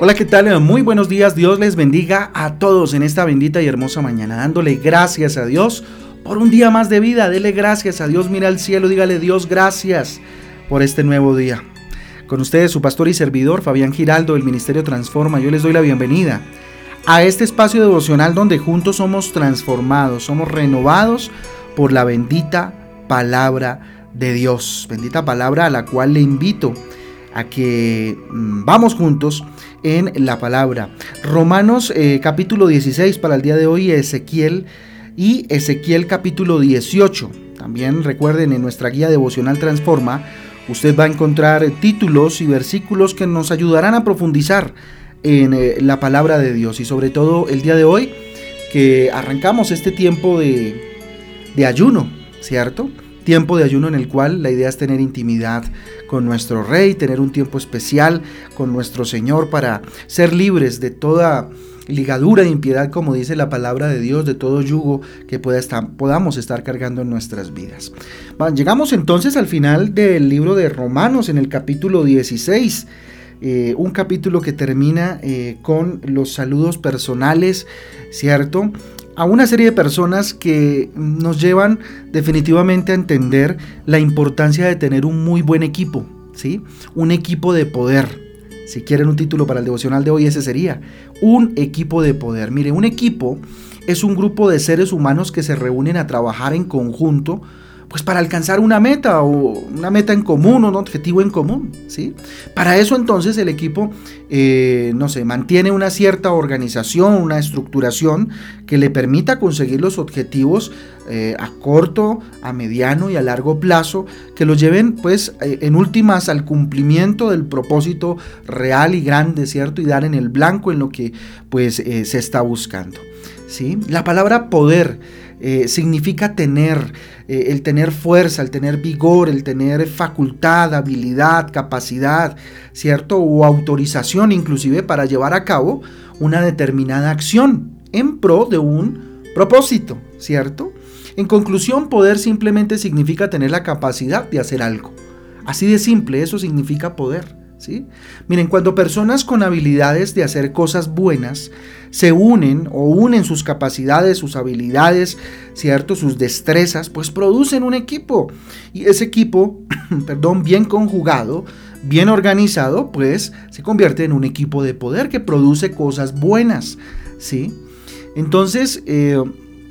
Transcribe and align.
Hola, 0.00 0.14
¿qué 0.14 0.24
tal? 0.24 0.60
Muy 0.60 0.82
buenos 0.82 1.08
días. 1.08 1.34
Dios 1.34 1.58
les 1.58 1.74
bendiga 1.74 2.30
a 2.32 2.60
todos 2.60 2.94
en 2.94 3.02
esta 3.02 3.24
bendita 3.24 3.60
y 3.60 3.66
hermosa 3.66 4.00
mañana, 4.00 4.36
dándole 4.36 4.76
gracias 4.76 5.36
a 5.36 5.44
Dios 5.44 5.82
por 6.22 6.38
un 6.38 6.50
día 6.50 6.70
más 6.70 6.88
de 6.88 7.00
vida. 7.00 7.28
Dele 7.28 7.50
gracias 7.50 8.00
a 8.00 8.06
Dios, 8.06 8.30
mira 8.30 8.46
al 8.46 8.60
cielo, 8.60 8.86
dígale 8.86 9.18
Dios 9.18 9.48
gracias 9.48 10.20
por 10.68 10.84
este 10.84 11.02
nuevo 11.02 11.34
día. 11.34 11.64
Con 12.28 12.40
ustedes 12.40 12.70
su 12.70 12.80
pastor 12.80 13.08
y 13.08 13.14
servidor 13.14 13.60
Fabián 13.60 13.92
Giraldo 13.92 14.34
del 14.34 14.44
Ministerio 14.44 14.84
Transforma. 14.84 15.40
Yo 15.40 15.50
les 15.50 15.64
doy 15.64 15.72
la 15.72 15.80
bienvenida 15.80 16.42
a 17.04 17.24
este 17.24 17.42
espacio 17.42 17.82
devocional 17.82 18.34
donde 18.34 18.58
juntos 18.58 18.98
somos 18.98 19.32
transformados, 19.32 20.26
somos 20.26 20.46
renovados 20.46 21.32
por 21.74 21.90
la 21.90 22.04
bendita 22.04 22.72
palabra 23.08 24.06
de 24.14 24.32
Dios. 24.32 24.86
Bendita 24.88 25.24
palabra 25.24 25.66
a 25.66 25.70
la 25.70 25.84
cual 25.84 26.14
le 26.14 26.20
invito 26.20 26.72
a 27.34 27.44
que 27.44 28.16
mm, 28.30 28.64
vamos 28.64 28.94
juntos 28.94 29.44
en 29.82 30.12
la 30.24 30.38
palabra. 30.38 30.90
Romanos 31.22 31.92
eh, 31.94 32.20
capítulo 32.22 32.66
16 32.66 33.18
para 33.18 33.34
el 33.34 33.42
día 33.42 33.56
de 33.56 33.66
hoy, 33.66 33.90
Ezequiel 33.90 34.66
y 35.16 35.46
Ezequiel 35.48 36.06
capítulo 36.06 36.60
18. 36.60 37.30
También 37.56 38.04
recuerden 38.04 38.52
en 38.52 38.62
nuestra 38.62 38.90
guía 38.90 39.08
devocional 39.08 39.58
Transforma, 39.58 40.24
usted 40.68 40.96
va 40.96 41.04
a 41.04 41.08
encontrar 41.08 41.64
títulos 41.80 42.40
y 42.40 42.46
versículos 42.46 43.14
que 43.14 43.26
nos 43.26 43.50
ayudarán 43.50 43.94
a 43.94 44.04
profundizar 44.04 44.74
en 45.22 45.54
eh, 45.54 45.76
la 45.80 45.98
palabra 46.00 46.38
de 46.38 46.52
Dios 46.52 46.80
y 46.80 46.84
sobre 46.84 47.10
todo 47.10 47.48
el 47.48 47.62
día 47.62 47.74
de 47.74 47.84
hoy 47.84 48.12
que 48.72 49.10
arrancamos 49.12 49.70
este 49.70 49.90
tiempo 49.90 50.38
de, 50.38 50.80
de 51.56 51.66
ayuno, 51.66 52.10
¿cierto? 52.40 52.90
Tiempo 53.28 53.58
de 53.58 53.64
ayuno 53.64 53.88
en 53.88 53.94
el 53.94 54.08
cual 54.08 54.42
la 54.42 54.50
idea 54.50 54.70
es 54.70 54.78
tener 54.78 55.02
intimidad 55.02 55.62
con 56.06 56.24
nuestro 56.24 56.62
Rey, 56.62 56.94
tener 56.94 57.20
un 57.20 57.30
tiempo 57.30 57.58
especial 57.58 58.22
con 58.56 58.72
nuestro 58.72 59.04
Señor 59.04 59.50
para 59.50 59.82
ser 60.06 60.32
libres 60.32 60.80
de 60.80 60.90
toda 60.90 61.50
ligadura 61.88 62.42
de 62.42 62.48
impiedad, 62.48 62.90
como 62.90 63.12
dice 63.12 63.36
la 63.36 63.50
palabra 63.50 63.88
de 63.88 64.00
Dios, 64.00 64.24
de 64.24 64.32
todo 64.32 64.62
yugo 64.62 65.02
que 65.26 65.38
pueda 65.38 65.58
estar, 65.58 65.90
podamos 65.90 66.38
estar 66.38 66.62
cargando 66.62 67.02
en 67.02 67.10
nuestras 67.10 67.52
vidas. 67.52 67.92
llegamos 68.54 68.94
entonces 68.94 69.36
al 69.36 69.46
final 69.46 69.94
del 69.94 70.30
libro 70.30 70.54
de 70.54 70.70
Romanos 70.70 71.28
en 71.28 71.36
el 71.36 71.50
capítulo 71.50 72.04
16. 72.04 72.86
Eh, 73.42 73.74
un 73.76 73.90
capítulo 73.90 74.40
que 74.40 74.54
termina 74.54 75.20
eh, 75.22 75.58
con 75.60 76.00
los 76.06 76.32
saludos 76.32 76.78
personales, 76.78 77.66
¿cierto? 78.10 78.72
A 79.18 79.24
una 79.24 79.48
serie 79.48 79.66
de 79.66 79.72
personas 79.72 80.32
que 80.32 80.90
nos 80.94 81.40
llevan 81.40 81.80
definitivamente 82.12 82.92
a 82.92 82.94
entender 82.94 83.58
la 83.84 83.98
importancia 83.98 84.64
de 84.66 84.76
tener 84.76 85.04
un 85.04 85.24
muy 85.24 85.42
buen 85.42 85.64
equipo, 85.64 86.06
¿sí? 86.34 86.62
Un 86.94 87.10
equipo 87.10 87.52
de 87.52 87.66
poder. 87.66 88.06
Si 88.68 88.82
quieren 88.82 89.08
un 89.08 89.16
título 89.16 89.44
para 89.44 89.58
el 89.58 89.64
devocional 89.64 90.04
de 90.04 90.12
hoy, 90.12 90.26
ese 90.26 90.40
sería 90.40 90.80
un 91.20 91.52
equipo 91.56 92.00
de 92.00 92.14
poder. 92.14 92.52
Mire, 92.52 92.70
un 92.70 92.84
equipo 92.84 93.40
es 93.88 94.04
un 94.04 94.14
grupo 94.14 94.48
de 94.48 94.60
seres 94.60 94.92
humanos 94.92 95.32
que 95.32 95.42
se 95.42 95.56
reúnen 95.56 95.96
a 95.96 96.06
trabajar 96.06 96.54
en 96.54 96.62
conjunto 96.62 97.42
pues 97.88 98.02
para 98.02 98.20
alcanzar 98.20 98.60
una 98.60 98.80
meta 98.80 99.22
o 99.22 99.30
una 99.30 99.90
meta 99.90 100.12
en 100.12 100.22
común 100.22 100.64
o 100.64 100.68
un 100.68 100.76
objetivo 100.76 101.22
en 101.22 101.30
común, 101.30 101.72
¿sí? 101.88 102.14
Para 102.54 102.76
eso 102.76 102.96
entonces 102.96 103.38
el 103.38 103.48
equipo, 103.48 103.90
eh, 104.28 104.92
no 104.94 105.08
sé, 105.08 105.24
mantiene 105.24 105.70
una 105.70 105.88
cierta 105.88 106.32
organización, 106.32 107.14
una 107.14 107.38
estructuración 107.38 108.28
que 108.66 108.76
le 108.76 108.90
permita 108.90 109.38
conseguir 109.38 109.80
los 109.80 109.98
objetivos 109.98 110.70
eh, 111.08 111.34
a 111.38 111.50
corto, 111.62 112.18
a 112.42 112.52
mediano 112.52 113.10
y 113.10 113.16
a 113.16 113.22
largo 113.22 113.58
plazo, 113.58 114.04
que 114.36 114.44
lo 114.44 114.52
lleven 114.52 114.96
pues 114.96 115.34
eh, 115.40 115.60
en 115.62 115.74
últimas 115.74 116.28
al 116.28 116.44
cumplimiento 116.44 117.30
del 117.30 117.46
propósito 117.46 118.18
real 118.46 118.94
y 118.94 119.00
grande, 119.00 119.46
¿cierto? 119.46 119.80
Y 119.80 119.86
dar 119.86 120.04
en 120.04 120.12
el 120.12 120.28
blanco 120.28 120.72
en 120.72 120.78
lo 120.78 120.90
que 120.90 121.14
pues 121.48 121.76
se 121.76 122.18
está 122.18 122.42
buscando, 122.42 122.98
¿sí? 123.46 123.78
La 123.88 124.04
palabra 124.04 124.50
poder 124.50 124.98
eh, 125.40 125.68
significa 125.68 126.34
tener, 126.34 126.92
eh, 127.28 127.46
el 127.48 127.62
tener 127.62 127.92
fuerza, 127.92 128.42
el 128.42 128.50
tener 128.50 128.78
vigor, 128.78 129.28
el 129.28 129.44
tener 129.44 129.86
facultad, 129.86 130.74
habilidad, 130.74 131.52
capacidad, 131.52 132.36
¿cierto? 132.72 133.18
O 133.18 133.44
autorización 133.44 134.32
inclusive 134.32 134.82
para 134.82 135.04
llevar 135.04 135.34
a 135.34 135.44
cabo 135.44 135.82
una 136.18 136.40
determinada 136.40 137.10
acción 137.10 137.70
en 137.92 138.18
pro 138.18 138.46
de 138.46 138.58
un 138.58 139.22
propósito, 139.34 139.98
¿cierto? 140.18 140.72
En 141.16 141.26
conclusión, 141.26 141.88
poder 141.88 142.18
simplemente 142.18 142.78
significa 142.78 143.30
tener 143.30 143.50
la 143.50 143.62
capacidad 143.62 144.28
de 144.28 144.40
hacer 144.40 144.62
algo. 144.62 144.92
Así 145.46 145.66
de 145.66 145.78
simple, 145.78 146.22
eso 146.22 146.38
significa 146.38 146.94
poder. 146.94 147.37
Miren, 148.28 148.46
cuando 148.46 148.74
personas 148.74 149.24
con 149.24 149.42
habilidades 149.42 150.14
de 150.14 150.22
hacer 150.22 150.52
cosas 150.52 150.94
buenas 150.94 151.50
se 151.90 152.12
unen 152.12 152.68
o 152.70 152.84
unen 152.84 153.24
sus 153.24 153.42
capacidades, 153.42 154.18
sus 154.18 154.36
habilidades, 154.36 155.18
¿cierto? 155.54 155.96
Sus 155.96 156.18
destrezas, 156.18 156.90
pues 156.90 157.10
producen 157.10 157.62
un 157.62 157.74
equipo. 157.74 158.30
Y 158.72 158.84
ese 158.84 159.04
equipo, 159.04 159.60
perdón, 160.06 160.44
bien 160.44 160.64
conjugado, 160.64 161.44
bien 161.82 162.08
organizado, 162.08 162.92
pues 162.92 163.32
se 163.50 163.62
convierte 163.62 164.04
en 164.04 164.12
un 164.12 164.24
equipo 164.24 164.62
de 164.62 164.74
poder 164.74 165.08
que 165.08 165.20
produce 165.20 165.72
cosas 165.72 166.18
buenas, 166.18 166.78
¿sí? 167.18 167.54
Entonces, 168.14 168.82
eh, 168.86 169.22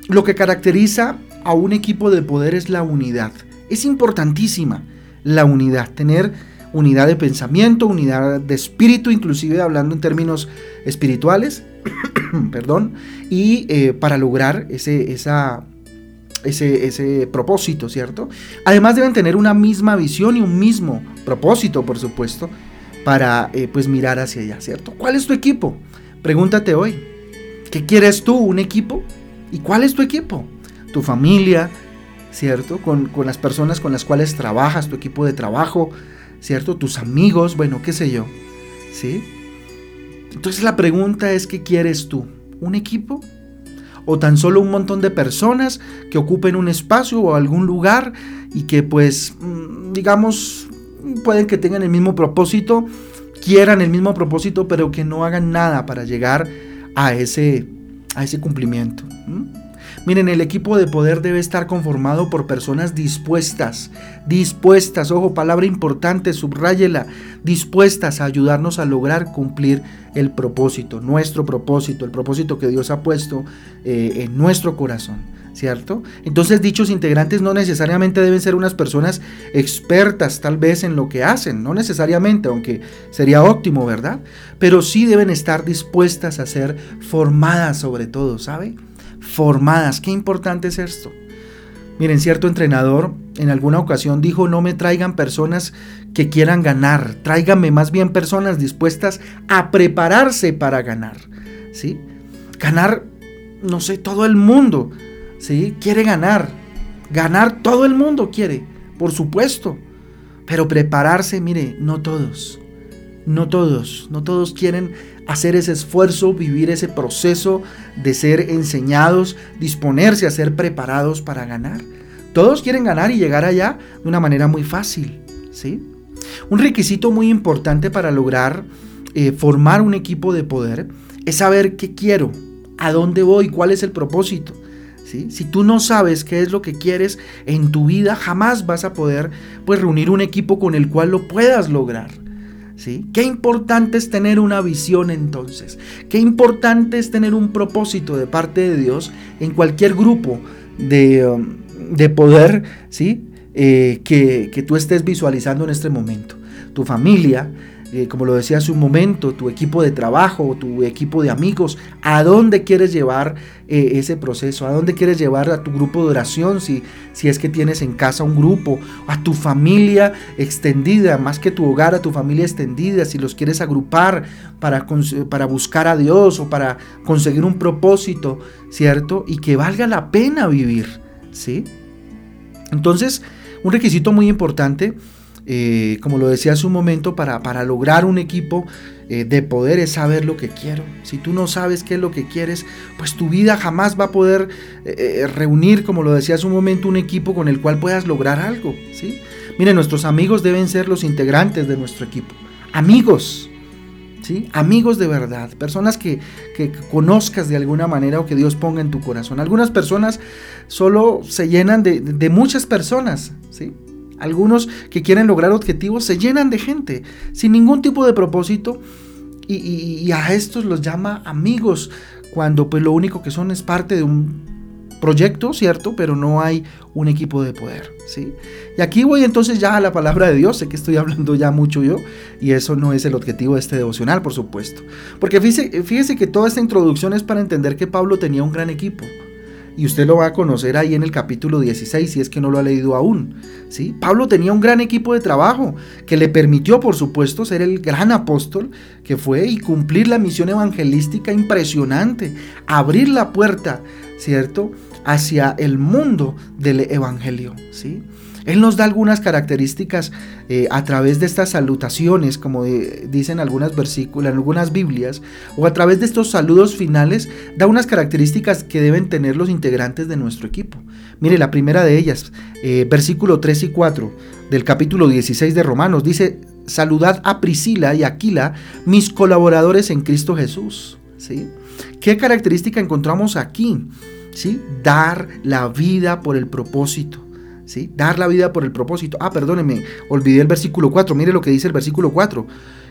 lo 0.08 0.24
que 0.24 0.34
caracteriza 0.34 1.18
a 1.44 1.54
un 1.54 1.72
equipo 1.72 2.10
de 2.10 2.22
poder 2.22 2.54
es 2.54 2.68
la 2.68 2.82
unidad. 2.82 3.32
Es 3.70 3.84
importantísima 3.84 4.82
la 5.22 5.44
unidad, 5.44 5.90
tener 5.90 6.32
unidad 6.72 7.06
de 7.06 7.16
pensamiento, 7.16 7.86
unidad 7.86 8.40
de 8.40 8.54
espíritu, 8.54 9.10
inclusive 9.10 9.60
hablando 9.60 9.94
en 9.94 10.00
términos 10.00 10.48
espirituales, 10.84 11.62
perdón, 12.52 12.94
y 13.30 13.66
eh, 13.68 13.92
para 13.92 14.18
lograr 14.18 14.66
ese, 14.70 15.12
esa, 15.12 15.64
ese, 16.44 16.86
ese, 16.86 17.26
propósito, 17.26 17.88
¿cierto? 17.88 18.28
Además 18.64 18.96
deben 18.96 19.12
tener 19.12 19.36
una 19.36 19.54
misma 19.54 19.96
visión 19.96 20.36
y 20.36 20.40
un 20.40 20.58
mismo 20.58 21.02
propósito, 21.24 21.84
por 21.84 21.98
supuesto, 21.98 22.48
para 23.04 23.50
eh, 23.52 23.68
pues 23.72 23.88
mirar 23.88 24.18
hacia 24.18 24.42
allá, 24.42 24.60
¿cierto? 24.60 24.92
¿Cuál 24.92 25.16
es 25.16 25.26
tu 25.26 25.32
equipo? 25.32 25.76
Pregúntate 26.22 26.74
hoy, 26.74 27.02
¿qué 27.70 27.86
quieres 27.86 28.24
tú? 28.24 28.36
¿Un 28.36 28.58
equipo? 28.58 29.02
¿Y 29.52 29.60
cuál 29.60 29.84
es 29.84 29.94
tu 29.94 30.02
equipo? 30.02 30.44
Tu 30.92 31.02
familia, 31.02 31.70
¿cierto? 32.32 32.78
Con, 32.78 33.06
con 33.06 33.26
las 33.26 33.38
personas 33.38 33.80
con 33.80 33.92
las 33.92 34.04
cuales 34.04 34.34
trabajas, 34.34 34.88
tu 34.88 34.96
equipo 34.96 35.24
de 35.24 35.32
trabajo, 35.32 35.90
¿cierto? 36.40 36.76
Tus 36.76 36.98
amigos, 36.98 37.56
bueno, 37.56 37.80
qué 37.82 37.92
sé 37.92 38.10
yo, 38.10 38.26
¿sí? 38.92 39.22
Entonces 40.32 40.62
la 40.62 40.76
pregunta 40.76 41.32
es, 41.32 41.46
¿qué 41.46 41.62
quieres 41.62 42.08
tú? 42.08 42.26
¿Un 42.60 42.74
equipo? 42.74 43.20
¿O 44.04 44.18
tan 44.18 44.36
solo 44.36 44.60
un 44.60 44.70
montón 44.70 45.00
de 45.00 45.10
personas 45.10 45.80
que 46.10 46.18
ocupen 46.18 46.56
un 46.56 46.68
espacio 46.68 47.20
o 47.20 47.34
algún 47.34 47.66
lugar 47.66 48.12
y 48.54 48.62
que 48.62 48.82
pues, 48.82 49.34
mm, 49.40 49.92
digamos, 49.92 50.68
pueden 51.24 51.46
que 51.46 51.58
tengan 51.58 51.82
el 51.82 51.90
mismo 51.90 52.14
propósito, 52.14 52.86
quieran 53.44 53.80
el 53.80 53.90
mismo 53.90 54.14
propósito, 54.14 54.68
pero 54.68 54.90
que 54.90 55.04
no 55.04 55.24
hagan 55.24 55.50
nada 55.50 55.86
para 55.86 56.04
llegar 56.04 56.48
a 56.94 57.14
ese, 57.14 57.66
a 58.14 58.24
ese 58.24 58.40
cumplimiento? 58.40 59.04
Miren, 60.08 60.30
el 60.30 60.40
equipo 60.40 60.78
de 60.78 60.86
poder 60.86 61.20
debe 61.20 61.38
estar 61.38 61.66
conformado 61.66 62.30
por 62.30 62.46
personas 62.46 62.94
dispuestas, 62.94 63.90
dispuestas, 64.26 65.10
ojo, 65.10 65.34
palabra 65.34 65.66
importante, 65.66 66.32
subráyela, 66.32 67.06
dispuestas 67.44 68.22
a 68.22 68.24
ayudarnos 68.24 68.78
a 68.78 68.86
lograr 68.86 69.32
cumplir 69.32 69.82
el 70.14 70.30
propósito, 70.30 71.02
nuestro 71.02 71.44
propósito, 71.44 72.06
el 72.06 72.10
propósito 72.10 72.58
que 72.58 72.68
Dios 72.68 72.90
ha 72.90 73.02
puesto 73.02 73.44
eh, 73.84 74.24
en 74.24 74.38
nuestro 74.38 74.78
corazón. 74.78 75.18
¿Cierto? 75.52 76.02
Entonces 76.24 76.62
dichos 76.62 76.88
integrantes 76.88 77.42
no 77.42 77.52
necesariamente 77.52 78.22
deben 78.22 78.40
ser 78.40 78.54
unas 78.54 78.74
personas 78.74 79.20
expertas 79.52 80.40
tal 80.40 80.56
vez 80.56 80.84
en 80.84 80.96
lo 80.96 81.10
que 81.10 81.24
hacen, 81.24 81.62
no 81.62 81.74
necesariamente, 81.74 82.48
aunque 82.48 82.80
sería 83.10 83.42
óptimo, 83.42 83.84
¿verdad? 83.84 84.20
Pero 84.58 84.80
sí 84.80 85.04
deben 85.04 85.28
estar 85.28 85.66
dispuestas 85.66 86.38
a 86.38 86.46
ser 86.46 86.78
formadas 87.00 87.76
sobre 87.76 88.06
todo, 88.06 88.38
¿sabe? 88.38 88.76
Formadas. 89.20 90.00
Qué 90.00 90.10
importante 90.10 90.68
es 90.68 90.78
esto. 90.78 91.12
Miren, 91.98 92.20
cierto 92.20 92.46
entrenador 92.46 93.12
en 93.38 93.50
alguna 93.50 93.80
ocasión 93.80 94.20
dijo, 94.20 94.48
no 94.48 94.60
me 94.60 94.74
traigan 94.74 95.16
personas 95.16 95.72
que 96.14 96.28
quieran 96.28 96.62
ganar, 96.62 97.14
tráiganme 97.22 97.70
más 97.70 97.90
bien 97.90 98.10
personas 98.10 98.58
dispuestas 98.58 99.20
a 99.48 99.70
prepararse 99.70 100.52
para 100.52 100.82
ganar. 100.82 101.16
¿Sí? 101.72 102.00
Ganar, 102.58 103.04
no 103.62 103.80
sé, 103.80 103.98
todo 103.98 104.26
el 104.26 104.36
mundo, 104.36 104.90
¿sí? 105.38 105.76
Quiere 105.80 106.02
ganar. 106.02 106.50
Ganar 107.10 107.62
todo 107.62 107.84
el 107.84 107.94
mundo 107.94 108.30
quiere, 108.30 108.64
por 108.98 109.12
supuesto. 109.12 109.78
Pero 110.46 110.68
prepararse, 110.68 111.40
mire, 111.40 111.76
no 111.80 112.00
todos. 112.00 112.60
No 113.28 113.46
todos, 113.46 114.08
no 114.10 114.24
todos 114.24 114.54
quieren 114.54 114.94
hacer 115.26 115.54
ese 115.54 115.72
esfuerzo, 115.72 116.32
vivir 116.32 116.70
ese 116.70 116.88
proceso 116.88 117.62
de 117.94 118.14
ser 118.14 118.40
enseñados, 118.48 119.36
disponerse 119.60 120.26
a 120.26 120.30
ser 120.30 120.56
preparados 120.56 121.20
para 121.20 121.44
ganar. 121.44 121.82
Todos 122.32 122.62
quieren 122.62 122.84
ganar 122.84 123.10
y 123.10 123.18
llegar 123.18 123.44
allá 123.44 123.76
de 124.02 124.08
una 124.08 124.18
manera 124.18 124.48
muy 124.48 124.64
fácil, 124.64 125.20
¿sí? 125.52 125.86
Un 126.48 126.58
requisito 126.58 127.10
muy 127.10 127.28
importante 127.28 127.90
para 127.90 128.10
lograr 128.10 128.64
eh, 129.12 129.32
formar 129.32 129.82
un 129.82 129.92
equipo 129.92 130.32
de 130.32 130.44
poder 130.44 130.88
es 131.26 131.36
saber 131.36 131.76
qué 131.76 131.94
quiero, 131.94 132.32
a 132.78 132.92
dónde 132.92 133.22
voy, 133.22 133.50
cuál 133.50 133.72
es 133.72 133.82
el 133.82 133.92
propósito. 133.92 134.54
¿sí? 135.04 135.30
Si 135.30 135.44
tú 135.44 135.64
no 135.64 135.80
sabes 135.80 136.24
qué 136.24 136.40
es 136.40 136.50
lo 136.50 136.62
que 136.62 136.72
quieres 136.72 137.18
en 137.44 137.72
tu 137.72 137.84
vida, 137.84 138.16
jamás 138.16 138.64
vas 138.64 138.84
a 138.84 138.94
poder 138.94 139.30
pues, 139.66 139.82
reunir 139.82 140.08
un 140.08 140.22
equipo 140.22 140.58
con 140.58 140.74
el 140.74 140.88
cual 140.88 141.10
lo 141.10 141.28
puedas 141.28 141.68
lograr. 141.68 142.10
¿Sí? 142.78 143.06
Qué 143.12 143.24
importante 143.24 143.98
es 143.98 144.08
tener 144.08 144.38
una 144.38 144.60
visión 144.60 145.10
entonces. 145.10 145.80
Qué 146.08 146.18
importante 146.18 147.00
es 147.00 147.10
tener 147.10 147.34
un 147.34 147.48
propósito 147.48 148.16
de 148.16 148.28
parte 148.28 148.60
de 148.60 148.76
Dios 148.76 149.10
en 149.40 149.50
cualquier 149.50 149.94
grupo 149.94 150.38
de, 150.78 151.26
um, 151.26 152.14
poder 152.14 152.62
¿sí? 152.88 153.24
Eh, 153.52 154.00
que, 154.04 154.50
que 154.52 154.62
tú 154.62 154.76
estés 154.76 155.02
visualizando 155.02 155.64
en 155.64 155.70
este 155.70 155.90
momento. 155.90 156.36
Tu 156.72 156.84
familia, 156.84 157.50
eh, 157.90 158.06
como 158.06 158.26
lo 158.26 158.34
decía 158.34 158.58
hace 158.58 158.70
un 158.70 158.78
momento, 158.78 159.32
tu 159.32 159.48
equipo 159.48 159.82
de 159.82 159.90
trabajo, 159.90 160.56
tu 160.60 160.82
equipo 160.82 161.22
de 161.22 161.30
amigos, 161.30 161.78
a 162.02 162.22
dónde 162.22 162.62
quieres 162.62 162.92
llevar 162.92 163.36
eh, 163.66 163.92
ese 163.94 164.18
proceso, 164.18 164.66
a 164.66 164.72
dónde 164.72 164.92
quieres 164.92 165.18
llevar 165.18 165.48
a 165.50 165.62
tu 165.62 165.72
grupo 165.72 166.04
de 166.04 166.10
oración, 166.10 166.60
si, 166.60 166.82
si 167.14 167.28
es 167.28 167.38
que 167.38 167.48
tienes 167.48 167.80
en 167.80 167.94
casa 167.94 168.24
un 168.24 168.36
grupo, 168.36 168.78
a 169.06 169.22
tu 169.22 169.32
familia 169.32 170.12
extendida, 170.36 171.16
más 171.16 171.38
que 171.38 171.50
tu 171.50 171.64
hogar, 171.64 171.94
a 171.94 172.02
tu 172.02 172.12
familia 172.12 172.44
extendida, 172.44 173.06
si 173.06 173.16
los 173.16 173.34
quieres 173.34 173.62
agrupar 173.62 174.24
para, 174.60 174.86
para 175.30 175.46
buscar 175.46 175.88
a 175.88 175.96
Dios 175.96 176.40
o 176.40 176.50
para 176.50 176.76
conseguir 177.06 177.44
un 177.44 177.58
propósito, 177.58 178.38
¿cierto? 178.70 179.24
Y 179.26 179.38
que 179.38 179.56
valga 179.56 179.86
la 179.86 180.10
pena 180.10 180.46
vivir, 180.46 181.00
¿sí? 181.30 181.64
Entonces, 182.70 183.22
un 183.64 183.72
requisito 183.72 184.12
muy 184.12 184.28
importante 184.28 184.94
eh, 185.50 185.98
como 186.02 186.18
lo 186.18 186.28
decía 186.28 186.52
hace 186.52 186.66
un 186.66 186.74
momento, 186.74 187.16
para, 187.16 187.42
para 187.42 187.64
lograr 187.64 188.04
un 188.04 188.18
equipo 188.18 188.66
eh, 189.08 189.24
de 189.24 189.40
poder 189.40 189.78
es 189.78 189.92
saber 189.92 190.26
lo 190.26 190.36
que 190.36 190.50
quiero. 190.50 190.84
Si 191.04 191.16
tú 191.16 191.32
no 191.32 191.46
sabes 191.46 191.82
qué 191.82 191.94
es 191.94 192.00
lo 192.00 192.10
que 192.10 192.28
quieres, 192.28 192.66
pues 192.98 193.14
tu 193.14 193.30
vida 193.30 193.56
jamás 193.56 193.98
va 193.98 194.04
a 194.04 194.10
poder 194.10 194.50
eh, 194.84 195.26
reunir, 195.34 195.84
como 195.84 196.02
lo 196.02 196.12
decía 196.12 196.34
hace 196.34 196.46
un 196.46 196.52
momento, 196.52 196.86
un 196.86 196.98
equipo 196.98 197.34
con 197.34 197.48
el 197.48 197.62
cual 197.62 197.80
puedas 197.80 198.06
lograr 198.06 198.40
algo. 198.40 198.74
¿sí? 198.92 199.22
Miren, 199.58 199.74
nuestros 199.74 200.04
amigos 200.04 200.42
deben 200.42 200.68
ser 200.68 200.86
los 200.86 201.02
integrantes 201.02 201.66
de 201.66 201.78
nuestro 201.78 202.04
equipo. 202.04 202.34
Amigos. 202.74 203.48
¿Sí? 204.20 204.50
Amigos 204.52 204.98
de 204.98 205.06
verdad, 205.06 205.48
personas 205.54 205.96
que, 205.96 206.18
que, 206.54 206.70
conozcas 206.90 207.48
de 207.48 207.56
alguna 207.56 207.86
manera 207.86 208.20
o 208.20 208.26
que 208.26 208.34
Dios 208.34 208.54
ponga 208.54 208.82
en 208.82 208.90
tu 208.90 209.00
corazón. 209.00 209.40
Algunas 209.40 209.70
personas 209.70 210.20
solo 210.66 211.20
se 211.26 211.48
llenan 211.48 211.82
de, 211.82 212.00
de 212.00 212.28
muchas 212.28 212.66
personas, 212.66 213.32
¿sí? 213.48 213.72
Algunos 214.18 214.68
que 214.90 215.02
quieren 215.02 215.26
lograr 215.26 215.52
objetivos 215.52 216.04
se 216.04 216.18
llenan 216.18 216.50
de 216.50 216.58
gente 216.58 217.02
sin 217.32 217.52
ningún 217.52 217.82
tipo 217.82 218.06
de 218.06 218.12
propósito 218.12 218.80
y, 219.46 220.10
a 220.12 220.34
estos 220.34 220.64
los 220.64 220.82
llama 220.82 221.22
amigos 221.24 221.90
cuando 222.32 222.68
pues 222.68 222.82
lo 222.82 222.92
único 222.92 223.22
que 223.22 223.30
son 223.30 223.50
es 223.50 223.62
parte 223.62 223.96
de 223.96 224.02
un 224.02 224.42
proyecto, 225.00 225.54
¿cierto? 225.54 225.94
Pero 225.96 226.16
no 226.16 226.42
hay 226.42 226.64
un 226.92 227.08
equipo 227.08 227.42
de 227.42 227.52
poder, 227.52 227.90
¿sí? 228.06 228.34
Y 228.76 228.82
aquí 228.82 229.04
voy 229.04 229.24
entonces 229.24 229.58
ya 229.58 229.76
a 229.76 229.80
la 229.80 229.92
palabra 229.92 230.28
de 230.28 230.34
Dios, 230.34 230.58
sé 230.58 230.68
que 230.68 230.76
estoy 230.76 230.96
hablando 230.98 231.34
ya 231.34 231.50
mucho 231.50 231.82
yo, 231.82 231.96
y 232.40 232.50
eso 232.50 232.76
no 232.76 232.92
es 232.92 233.04
el 233.04 233.14
objetivo 233.14 233.54
de 233.54 233.60
este 233.60 233.76
devocional, 233.76 234.20
por 234.20 234.34
supuesto. 234.34 234.82
Porque 235.18 235.40
fíjese, 235.40 235.82
fíjese 235.82 236.16
que 236.16 236.26
toda 236.26 236.48
esta 236.48 236.60
introducción 236.60 237.12
es 237.14 237.22
para 237.22 237.40
entender 237.40 237.76
que 237.76 237.86
Pablo 237.86 238.18
tenía 238.18 238.42
un 238.42 238.52
gran 238.52 238.70
equipo 238.70 239.04
y 239.78 239.86
usted 239.86 240.08
lo 240.08 240.16
va 240.16 240.26
a 240.26 240.32
conocer 240.32 240.76
ahí 240.76 240.96
en 240.96 241.04
el 241.04 241.12
capítulo 241.12 241.60
16 241.60 242.10
si 242.10 242.20
es 242.20 242.28
que 242.28 242.40
no 242.40 242.50
lo 242.50 242.58
ha 242.58 242.64
leído 242.64 242.96
aún. 242.96 243.36
¿sí? 243.68 243.94
Pablo 244.00 244.26
tenía 244.26 244.52
un 244.52 244.60
gran 244.60 244.80
equipo 244.80 245.14
de 245.14 245.20
trabajo 245.20 245.76
que 246.04 246.16
le 246.16 246.28
permitió, 246.28 246.80
por 246.80 246.96
supuesto, 246.96 247.44
ser 247.44 247.62
el 247.62 247.78
gran 247.78 248.10
apóstol 248.10 248.72
que 249.04 249.16
fue 249.16 249.46
y 249.46 249.58
cumplir 249.58 250.08
la 250.08 250.18
misión 250.18 250.48
evangelística 250.48 251.32
impresionante, 251.32 252.34
abrir 252.66 253.08
la 253.08 253.32
puerta, 253.32 253.80
¿cierto?, 254.18 254.72
hacia 255.04 255.54
el 255.58 255.78
mundo 255.78 256.34
del 256.58 256.80
evangelio. 256.80 257.54
¿sí? 257.70 258.02
Él 258.48 258.62
nos 258.62 258.78
da 258.78 258.84
algunas 258.84 259.20
características 259.20 260.10
eh, 260.48 260.68
a 260.70 260.82
través 260.84 261.20
de 261.20 261.26
estas 261.26 261.50
salutaciones, 261.50 262.38
como 262.38 262.64
dicen 262.64 263.40
algunas 263.40 263.72
en 263.76 264.26
algunas 264.26 264.72
Biblias, 264.72 265.20
o 265.58 265.66
a 265.66 265.74
través 265.74 266.00
de 266.00 266.06
estos 266.06 266.30
saludos 266.30 266.74
finales, 266.74 267.28
da 267.58 267.66
unas 267.66 267.86
características 267.86 268.64
que 268.64 268.80
deben 268.80 269.10
tener 269.10 269.36
los 269.36 269.50
integrantes 269.50 270.08
de 270.08 270.16
nuestro 270.16 270.48
equipo. 270.48 270.78
Mire, 271.20 271.36
la 271.36 271.50
primera 271.50 271.84
de 271.84 271.98
ellas, 271.98 272.32
eh, 272.62 272.86
versículo 272.90 273.38
3 273.38 273.64
y 273.64 273.68
4 273.68 274.12
del 274.50 274.64
capítulo 274.64 275.08
16 275.08 275.54
de 275.54 275.62
Romanos, 275.62 276.02
dice, 276.02 276.40
saludad 276.64 277.20
a 277.24 277.42
Priscila 277.42 277.94
y 277.94 278.02
Aquila, 278.02 278.54
mis 278.86 279.10
colaboradores 279.10 279.90
en 279.90 280.00
Cristo 280.00 280.34
Jesús. 280.34 280.96
¿Sí? 281.18 281.48
¿Qué 282.00 282.16
característica 282.16 282.80
encontramos 282.80 283.36
aquí? 283.36 283.84
¿Sí? 284.32 284.58
Dar 284.82 285.28
la 285.42 285.68
vida 285.68 286.22
por 286.22 286.38
el 286.38 286.46
propósito. 286.46 287.27
Dar 287.94 288.18
la 288.18 288.26
vida 288.26 288.52
por 288.52 288.64
el 288.64 288.72
propósito. 288.72 289.16
Ah, 289.20 289.30
perdóneme, 289.30 289.82
olvidé 290.08 290.40
el 290.40 290.46
versículo 290.46 290.90
4. 290.90 291.14
Mire 291.14 291.32
lo 291.32 291.40
que 291.40 291.50
dice 291.50 291.66
el 291.66 291.72
versículo 291.72 292.10
4. 292.10 292.46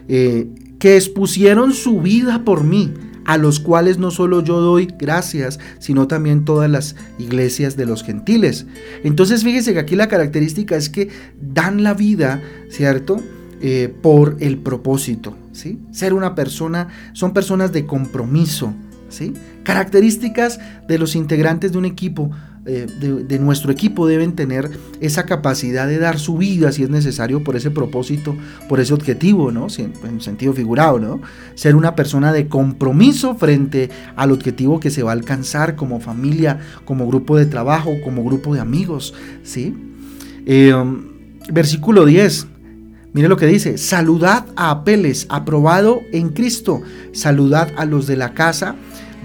Eh, 0.07 0.47
que 0.79 0.95
expusieron 0.95 1.73
su 1.73 2.01
vida 2.01 2.43
por 2.45 2.63
mí, 2.63 2.93
a 3.25 3.37
los 3.37 3.59
cuales 3.59 3.97
no 3.97 4.11
solo 4.11 4.43
yo 4.43 4.61
doy 4.61 4.87
gracias, 4.97 5.59
sino 5.79 6.07
también 6.07 6.45
todas 6.45 6.69
las 6.69 6.95
iglesias 7.17 7.75
de 7.75 7.85
los 7.85 8.03
gentiles. 8.03 8.67
Entonces 9.03 9.43
fíjese 9.43 9.73
que 9.73 9.79
aquí 9.79 9.95
la 9.95 10.07
característica 10.07 10.75
es 10.75 10.89
que 10.89 11.09
dan 11.41 11.83
la 11.83 11.93
vida, 11.93 12.41
¿cierto? 12.69 13.19
Eh, 13.59 13.91
por 14.01 14.37
el 14.39 14.59
propósito, 14.59 15.35
¿sí? 15.51 15.79
Ser 15.91 16.13
una 16.13 16.35
persona, 16.35 16.89
son 17.13 17.33
personas 17.33 17.73
de 17.73 17.87
compromiso, 17.87 18.73
¿sí? 19.09 19.33
Características 19.63 20.59
de 20.87 20.99
los 20.99 21.15
integrantes 21.15 21.71
de 21.71 21.79
un 21.79 21.85
equipo 21.85 22.31
eh, 22.69 22.85
de, 22.85 23.39
nuestro 23.39 23.71
equipo 23.71 24.07
deben 24.07 24.33
tener 24.33 24.69
esa 24.99 25.25
capacidad 25.25 25.87
de 25.87 25.99
dar 25.99 26.19
su 26.19 26.37
vida 26.37 26.73
si 26.73 26.83
es 26.83 26.89
necesario 26.89 27.41
por 27.41 27.55
ese 27.55 27.71
propósito, 27.71 28.35
por 28.67 28.81
ese 28.81 28.93
objetivo, 28.93 29.51
¿no? 29.51 29.67
En 29.77 30.19
sentido 30.19 30.51
figurado, 30.51 30.99
¿no? 30.99 31.21
Ser 31.55 31.77
una 31.77 31.95
persona 31.95 32.33
de 32.33 32.49
compromiso 32.49 33.35
frente 33.35 33.89
al 34.17 34.33
objetivo 34.33 34.81
que 34.81 34.91
se 34.91 35.01
va 35.01 35.11
a 35.11 35.13
alcanzar 35.13 35.77
como 35.77 36.01
familia, 36.01 36.59
como 36.83 37.07
grupo 37.07 37.37
de 37.37 37.45
trabajo, 37.45 37.95
como 38.03 38.25
grupo 38.25 38.53
de 38.53 38.59
amigos, 38.59 39.13
¿sí? 39.43 39.73
Eh, 40.45 40.73
versículo 41.49 42.05
10. 42.05 42.47
Mire 43.13 43.29
lo 43.29 43.37
que 43.37 43.45
dice, 43.45 43.77
saludad 43.77 44.45
a 44.57 44.71
Apeles, 44.71 45.25
aprobado 45.29 46.01
en 46.11 46.29
Cristo, 46.29 46.81
saludad 47.13 47.71
a 47.77 47.85
los 47.85 48.07
de 48.07 48.17
la 48.17 48.33
casa 48.33 48.75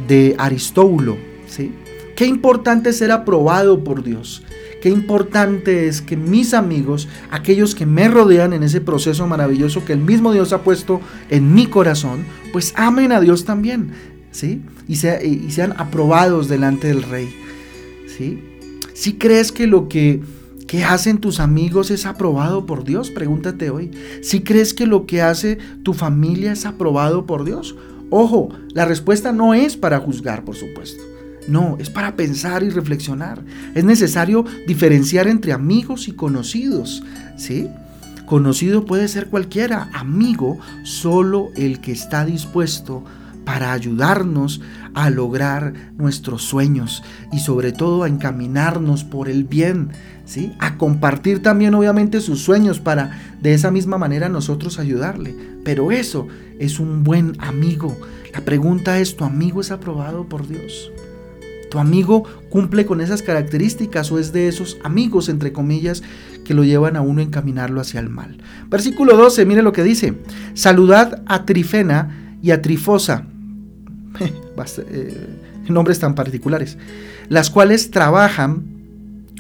de 0.07 0.37
Aristóbulo, 0.39 1.17
¿sí? 1.49 1.73
Qué 2.17 2.27
importante 2.27 2.91
es 2.91 2.99
ser 2.99 3.11
aprobado 3.11 3.83
por 3.85 4.03
Dios. 4.03 4.43
Qué 4.83 4.89
importante 4.91 5.87
es 5.87 6.03
que 6.03 6.17
mis 6.17 6.55
amigos, 6.55 7.09
aquellos 7.31 7.77
que 7.77 7.87
me 7.87 8.09
rodean 8.09 8.53
en 8.53 8.65
ese 8.65 8.81
proceso 8.81 9.29
maravilloso 9.29 9.85
que 9.85 9.93
el 9.93 10.01
mismo 10.01 10.33
Dios 10.33 10.53
ha 10.53 10.63
puesto 10.63 11.01
en 11.31 11.55
mi 11.55 11.67
corazón, 11.67 12.25
pues 12.53 12.75
amen 12.77 13.13
a 13.13 13.21
Dios 13.21 13.45
también, 13.45 13.93
¿sí? 14.33 14.61
Y, 14.89 14.95
y 14.95 15.51
sean 15.53 15.75
aprobados 15.79 16.49
delante 16.49 16.89
del 16.89 17.05
Rey, 17.05 17.33
¿sí? 18.09 18.43
Si 18.93 19.15
crees 19.15 19.53
que 19.53 19.69
lo 19.69 19.89
que, 19.89 20.21
que 20.67 20.83
hacen 20.83 21.19
tus 21.19 21.39
amigos 21.39 21.93
es 21.93 22.05
aprobado 22.05 22.67
por 22.67 22.83
Dios, 22.83 23.11
pregúntate 23.11 23.71
hoy. 23.71 23.93
Si 24.23 24.41
crees 24.41 24.75
que 24.75 24.87
lo 24.87 25.07
que 25.07 25.23
hace 25.23 25.59
tu 25.85 25.95
familia 25.95 26.51
es 26.51 26.67
aprobado 26.67 27.25
por 27.25 27.45
Dios, 27.45 27.77
ojo, 28.11 28.49
la 28.75 28.85
respuesta 28.85 29.31
no 29.31 29.55
es 29.55 29.77
para 29.77 30.01
juzgar, 30.01 30.45
por 30.45 30.57
supuesto. 30.57 31.12
No, 31.49 31.77
es 31.81 31.91
para 31.91 32.17
pensar 32.17 32.63
y 32.63 32.71
reflexionar. 32.71 33.43
Es 33.75 33.85
necesario 33.85 34.45
diferenciar 34.67 35.27
entre 35.27 35.53
amigos 35.53 36.09
y 36.09 36.13
conocidos, 36.13 37.03
¿sí? 37.37 37.69
Conocido 38.27 38.87
puede 38.87 39.09
ser 39.09 39.27
cualquiera, 39.27 39.91
amigo 39.93 40.59
solo 40.85 41.51
el 41.57 41.81
que 41.81 41.93
está 41.93 42.25
dispuesto 42.25 43.05
para 43.45 43.73
ayudarnos 43.73 44.61
a 44.95 45.11
lograr 45.11 45.73
nuestros 45.99 46.43
sueños 46.43 47.03
y 47.33 47.41
sobre 47.41 47.73
todo 47.73 48.05
a 48.05 48.09
encaminarnos 48.09 49.05
por 49.05 49.29
el 49.29 49.45
bien, 49.45 49.91
¿sí? 50.25 50.55
A 50.61 50.79
compartir 50.79 51.43
también 51.43 51.75
obviamente 51.75 52.21
sus 52.21 52.41
sueños 52.41 52.79
para 52.79 53.21
de 53.41 53.55
esa 53.55 53.71
misma 53.71 53.99
manera 53.99 54.29
nosotros 54.29 54.79
ayudarle. 54.79 55.35
Pero 55.65 55.93
eso 55.93 56.29
es 56.59 56.79
un 56.79 57.05
buen 57.05 57.35
amigo. 57.39 57.97
La 58.33 58.41
pregunta 58.41 58.99
es, 58.99 59.17
¿tu 59.17 59.25
amigo 59.25 59.61
es 59.61 59.71
aprobado 59.71 60.25
por 60.29 60.47
Dios? 60.47 60.91
¿Tu 61.73 61.79
amigo 61.79 62.25
cumple 62.51 62.85
con 62.85 63.01
esas 63.01 63.23
características 63.23 64.13
o 64.13 64.19
es 64.19 64.31
de 64.31 64.47
esos 64.47 64.77
amigos, 64.85 65.31
entre 65.31 65.55
comillas, 65.55 66.03
que 66.45 66.53
lo 66.53 66.65
llevan 66.65 66.97
a 66.97 67.01
uno 67.01 67.23
a 67.23 67.25
encaminarlo 67.25 67.81
hacia 67.81 67.99
el 67.99 68.11
mal? 68.11 68.37
Versículo 68.69 69.17
12, 69.17 69.47
mire 69.47 69.63
lo 69.63 69.73
que 69.73 69.83
dice. 69.83 70.19
Saludad 70.53 71.23
a 71.25 71.47
Trifena 71.47 72.37
y 72.43 72.51
a 72.51 72.61
Trifosa. 72.61 73.25
Eh, 74.87 75.27
nombres 75.69 75.99
tan 75.99 76.15
particulares. 76.15 76.77
Las 77.29 77.49
cuales 77.49 77.91
trabajan 77.91 78.65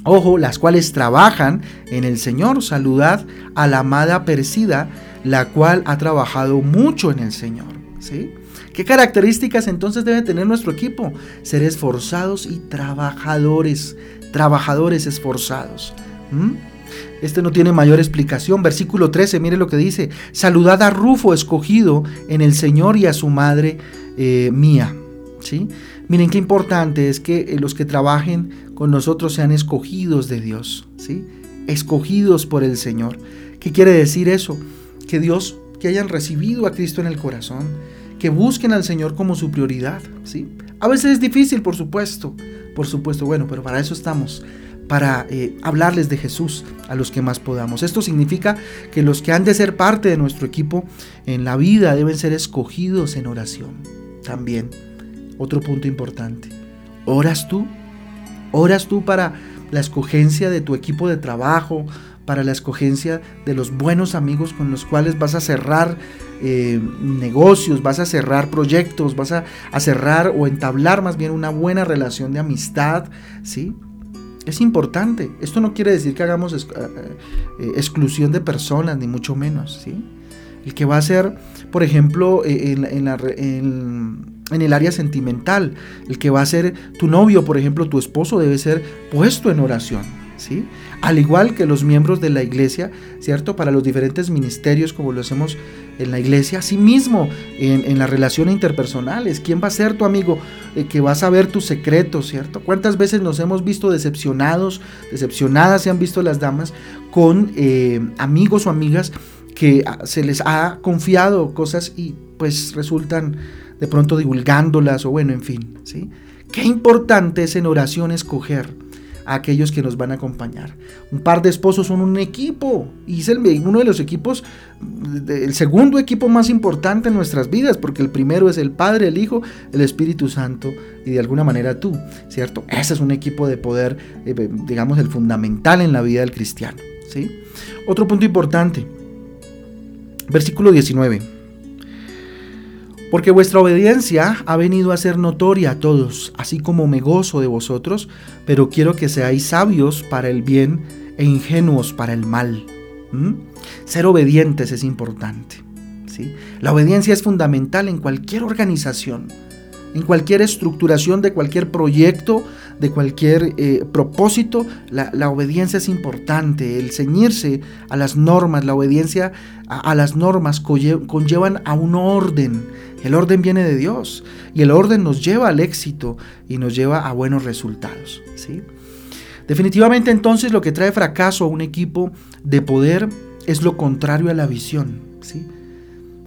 Ojo, 0.05 0.37
las 0.37 0.59
cuales 0.59 0.93
trabajan 0.93 1.63
en 1.87 2.03
el 2.05 2.19
Señor. 2.19 2.63
Saludad 2.63 3.25
a 3.55 3.69
la 3.69 3.81
amada 3.81 4.25
Persida, 4.25 4.89
la 5.23 5.51
cual 5.51 5.83
ha 5.85 5.99
trabajado 5.99 6.61
mucho 6.63 7.13
en 7.13 7.21
el 7.21 7.31
Señor. 7.31 7.69
¿sí? 8.01 8.33
¿Qué 8.73 8.85
características 8.85 9.67
entonces 9.67 10.05
debe 10.05 10.23
tener 10.23 10.47
nuestro 10.47 10.73
equipo? 10.73 11.13
Ser 11.43 11.63
esforzados 11.63 12.47
y 12.47 12.59
trabajadores, 12.59 13.97
trabajadores 14.33 15.07
esforzados. 15.07 15.95
Este 17.21 17.43
no 17.43 17.53
tiene 17.53 17.73
mayor 17.73 17.99
explicación. 17.99 18.63
Versículo 18.63 19.11
13, 19.11 19.41
mire 19.41 19.57
lo 19.57 19.67
que 19.69 19.77
dice. 19.77 20.11
Saludad 20.33 20.83
a 20.83 20.91
Rufo, 20.91 21.35
escogido 21.35 22.03
en 22.29 22.41
el 22.41 22.55
Señor 22.55 22.97
y 22.97 23.07
a 23.07 23.13
su 23.13 23.29
madre 23.29 23.79
eh, 24.17 24.51
mía. 24.53 24.95
¿Sí? 25.41 25.69
Miren 26.09 26.31
qué 26.31 26.39
importante 26.39 27.09
es 27.09 27.21
que 27.21 27.41
eh, 27.41 27.57
los 27.59 27.75
que 27.75 27.85
trabajen 27.85 28.73
con 28.75 28.91
nosotros 28.91 29.35
sean 29.35 29.53
escogidos 29.53 30.29
de 30.29 30.41
Dios. 30.41 30.89
¿sí? 30.97 31.25
Escogidos 31.67 32.47
por 32.47 32.65
el 32.65 32.77
Señor. 32.77 33.19
¿Qué 33.61 33.73
quiere 33.73 33.93
decir 33.93 34.29
eso? 34.29 34.59
Que 35.09 35.21
Dios, 35.21 35.57
que 35.81 35.89
hayan 35.89 36.09
recibido 36.09 36.67
a 36.67 36.73
Cristo 36.73 37.01
en 37.01 37.07
el 37.07 37.17
corazón, 37.17 37.69
que 38.23 38.31
busquen 38.31 38.73
al 38.73 38.85
Señor 38.85 39.17
como 39.17 39.35
su 39.35 39.51
prioridad. 39.51 40.01
¿sí? 40.23 40.47
A 40.79 40.87
veces 40.87 41.15
es 41.15 41.21
difícil, 41.21 41.61
por 41.61 41.75
supuesto. 41.75 42.37
Por 42.77 42.87
supuesto, 42.87 43.27
bueno, 43.27 43.49
pero 43.49 43.65
para 43.65 43.81
eso 43.81 43.93
estamos 43.95 44.45
para 44.89 45.27
eh, 45.29 45.57
hablarles 45.63 46.09
de 46.09 46.19
Jesús 46.19 46.65
a 46.89 46.95
los 46.95 47.11
que 47.11 47.21
más 47.21 47.41
podamos. 47.41 47.83
Esto 47.83 48.01
significa 48.01 48.57
que 48.93 49.03
los 49.03 49.23
que 49.23 49.33
han 49.33 49.43
de 49.43 49.55
ser 49.55 49.77
parte 49.77 50.09
de 50.09 50.17
nuestro 50.17 50.47
equipo 50.47 50.85
en 51.27 51.43
la 51.43 51.57
vida 51.57 51.97
deben 51.97 52.17
ser 52.17 52.33
escogidos 52.33 53.17
en 53.17 53.27
oración. 53.27 53.83
También, 54.23 54.71
otro 55.39 55.61
punto 55.61 55.89
importante. 55.89 56.49
¿Oras 57.07 57.49
tú? 57.49 57.67
¿Oras 58.53 58.87
tú 58.87 59.05
para 59.05 59.35
la 59.73 59.81
escogencia 59.81 60.49
de 60.49 60.61
tu 60.61 60.77
equipo 60.77 61.09
de 61.09 61.17
trabajo, 61.17 61.87
para 62.25 62.45
la 62.45 62.53
escogencia 62.53 63.21
de 63.45 63.55
los 63.55 63.77
buenos 63.77 64.15
amigos 64.15 64.53
con 64.53 64.71
los 64.71 64.85
cuales 64.85 65.19
vas 65.19 65.35
a 65.35 65.41
cerrar 65.41 65.97
eh, 66.41 66.81
negocios, 67.01 67.83
vas 67.83 67.99
a 67.99 68.07
cerrar 68.07 68.51
proyectos, 68.51 69.17
vas 69.17 69.33
a, 69.33 69.45
cerrar 69.79 70.33
o 70.37 70.47
entablar 70.47 71.03
más 71.03 71.17
bien 71.17 71.31
una 71.31 71.51
buena 71.51 71.85
relación 71.85 72.33
de 72.33 72.41
amistad, 72.41 73.05
¿sí? 73.43 73.75
Es 74.45 74.61
importante. 74.61 75.31
Esto 75.41 75.61
no 75.61 75.73
quiere 75.73 75.93
decir 75.93 76.15
que 76.15 76.23
hagamos 76.25 76.53
eh, 76.53 76.67
eh, 77.61 77.73
exclusión 77.77 78.33
de 78.33 78.41
personas, 78.41 78.97
ni 78.99 79.07
mucho 79.07 79.37
menos. 79.37 79.81
¿sí? 79.85 80.05
El 80.65 80.75
que 80.75 80.85
va 80.85 80.97
a 80.97 81.03
ser, 81.03 81.39
por 81.71 81.85
ejemplo, 81.85 82.43
en, 82.45 82.85
el 84.51 84.73
área 84.73 84.91
sentimental, 84.91 85.75
el 86.09 86.19
que 86.19 86.31
va 86.31 86.41
a 86.41 86.47
ser 86.47 86.75
tu 86.99 87.07
novio, 87.07 87.45
por 87.45 87.57
ejemplo, 87.57 87.89
tu 87.89 88.01
esposo, 88.01 88.41
debe 88.41 88.59
ser 88.59 88.83
puesto 89.13 89.49
en 89.53 89.61
oración. 89.61 90.22
Al 91.01 91.19
igual 91.19 91.55
que 91.55 91.67
los 91.67 91.85
miembros 91.85 92.21
de 92.21 92.31
la 92.31 92.43
iglesia, 92.43 92.91
¿cierto? 93.21 93.57
Para 93.57 93.71
los 93.71 93.83
diferentes 93.83 94.31
ministerios, 94.31 94.93
como 94.93 95.13
lo 95.13 95.21
hacemos 95.21 95.57
en 95.99 96.11
la 96.11 96.19
iglesia, 96.19 96.59
asimismo 96.59 97.29
en, 97.59 97.85
en 97.85 97.99
las 97.99 98.11
relaciones 98.11 98.55
interpersonales. 98.55 99.41
¿Quién 99.41 99.61
va 99.63 99.69
a 99.69 99.71
ser 99.71 99.95
tu 99.95 100.05
amigo 100.05 100.39
eh, 100.75 100.87
que 100.87 101.01
va 101.01 101.13
a 101.13 101.15
saber 101.15 101.47
tus 101.47 101.67
secretos, 101.67 102.29
¿cierto? 102.29 102.61
¿Cuántas 102.61 102.97
veces 102.97 103.21
nos 103.21 103.39
hemos 103.41 103.65
visto 103.65 103.91
decepcionados, 103.91 104.81
decepcionadas 105.11 105.83
se 105.83 105.91
han 105.91 105.99
visto 105.99 106.23
las 106.23 106.41
damas 106.41 106.73
con 107.11 107.53
eh, 107.57 108.01
amigos 108.19 108.67
o 108.67 108.71
amigas 108.71 109.13
que 109.55 109.85
ah, 109.87 110.01
se 110.05 110.25
les 110.25 110.43
ha 110.45 110.79
confiado 110.83 111.55
cosas 111.55 111.93
y 111.97 112.15
pues 112.39 112.75
resultan 112.75 113.37
de 113.79 113.87
pronto 113.87 114.17
divulgándolas 114.17 115.05
o 115.05 115.11
bueno, 115.11 115.33
en 115.33 115.43
fin, 115.43 115.79
¿sí? 115.85 116.11
Qué 116.51 116.65
importante 116.65 117.45
es 117.45 117.57
en 117.57 117.67
oración 117.67 118.13
escoger 118.13 118.82
a 119.25 119.35
aquellos 119.35 119.73
que 119.73 119.83
nos 119.83 119.97
van 119.97 120.13
a 120.13 120.15
acompañar. 120.15 120.75
Un 121.11 121.21
par 121.21 121.43
de 121.43 121.51
esposos 121.51 121.87
son 121.87 122.01
un 122.01 122.19
equipo 122.19 122.89
y 123.07 123.21
es 123.21 123.29
el, 123.29 123.39
uno 123.39 123.79
de 123.79 123.85
los 123.85 124.01
equipos, 124.01 124.45
el 125.29 125.55
segundo 125.55 125.99
equipo 125.99 126.29
más 126.29 126.49
importante 126.49 127.09
en 127.09 127.15
nuestras 127.15 127.51
vidas, 127.51 127.77
porque 127.77 128.03
el 128.03 128.11
primero 128.11 128.49
es 128.49 128.59
el 128.59 128.71
Padre, 128.71 129.09
el 129.09 129.19
Hijo, 129.19 129.43
el 129.73 129.81
Espíritu 129.81 130.29
Santo 130.29 130.73
y 131.05 131.11
de 131.11 131.21
alguna 131.21 131.45
manera 131.45 131.79
tú, 131.81 131.97
¿cierto? 132.29 132.65
Ese 132.69 132.95
es 132.95 133.01
un 133.01 133.11
equipo 133.11 133.47
de 133.47 133.57
poder, 133.57 133.97
eh, 134.27 134.49
digamos, 134.67 134.99
el 134.99 135.09
fundamental 135.09 135.81
en 135.81 135.93
la 135.93 136.03
vida 136.03 136.21
del 136.21 136.33
cristiano, 136.33 136.79
¿sí? 137.09 137.31
Otro 137.87 138.07
punto 138.07 138.25
importante, 138.25 138.87
versículo 140.29 140.73
19 140.73 141.42
porque 143.13 143.31
vuestra 143.31 143.61
obediencia 143.61 144.39
ha 144.47 144.57
venido 144.57 144.91
a 144.91 144.97
ser 144.97 145.19
notoria 145.19 145.73
a 145.73 145.79
todos, 145.79 146.33
así 146.39 146.61
como 146.61 146.87
me 146.87 147.01
gozo 147.01 147.43
de 147.43 147.47
vosotros, 147.47 148.09
pero 148.47 148.71
quiero 148.71 148.97
que 148.97 149.11
seáis 149.11 149.45
sabios 149.45 150.03
para 150.03 150.31
el 150.31 150.41
bien 150.41 150.81
e 151.19 151.25
ingenuos 151.25 151.93
para 151.93 152.15
el 152.15 152.25
mal. 152.25 152.65
¿Mm? 153.13 153.35
Ser 153.85 154.07
obedientes 154.07 154.73
es 154.73 154.83
importante. 154.83 155.57
¿sí? 156.07 156.35
La 156.63 156.73
obediencia 156.73 157.13
es 157.13 157.23
fundamental 157.23 157.87
en 157.87 157.99
cualquier 157.99 158.45
organización, 158.45 159.29
en 159.95 160.03
cualquier 160.03 160.43
estructuración 160.43 161.23
de 161.23 161.33
cualquier 161.33 161.71
proyecto, 161.71 162.45
de 162.81 162.91
cualquier 162.91 163.55
eh, 163.57 163.85
propósito, 163.93 164.67
la, 164.91 165.31
obediencia 165.31 165.77
es 165.77 165.89
importante, 165.89 166.79
el 166.79 166.93
ceñirse 166.93 167.61
a 167.91 167.97
las 167.97 168.17
normas, 168.17 168.65
la 168.65 168.75
obediencia 168.75 169.33
a, 169.69 169.95
las 169.95 170.17
normas 170.17 170.61
conllevan 170.61 171.63
a 171.65 171.75
un 171.75 171.95
orden 171.95 172.63
el 173.03 173.15
orden 173.15 173.43
viene 173.43 173.65
de 173.65 173.77
Dios 173.77 174.25
y 174.55 174.63
el 174.63 174.71
orden 174.71 175.03
nos 175.03 175.25
lleva 175.25 175.49
al 175.49 175.61
éxito 175.61 176.17
y 176.49 176.59
nos 176.59 176.75
lleva 176.75 177.09
a 177.09 177.13
buenos 177.13 177.45
resultados. 177.45 178.23
¿sí? 178.37 178.63
Definitivamente 179.49 180.11
entonces 180.11 180.53
lo 180.53 180.61
que 180.61 180.73
trae 180.73 180.93
fracaso 180.93 181.45
a 181.45 181.49
un 181.49 181.61
equipo 181.61 182.13
de 182.45 182.63
poder 182.63 183.09
es 183.47 183.63
lo 183.63 183.77
contrario 183.77 184.31
a 184.31 184.35
la 184.35 184.47
visión. 184.47 185.01
¿sí? 185.21 185.47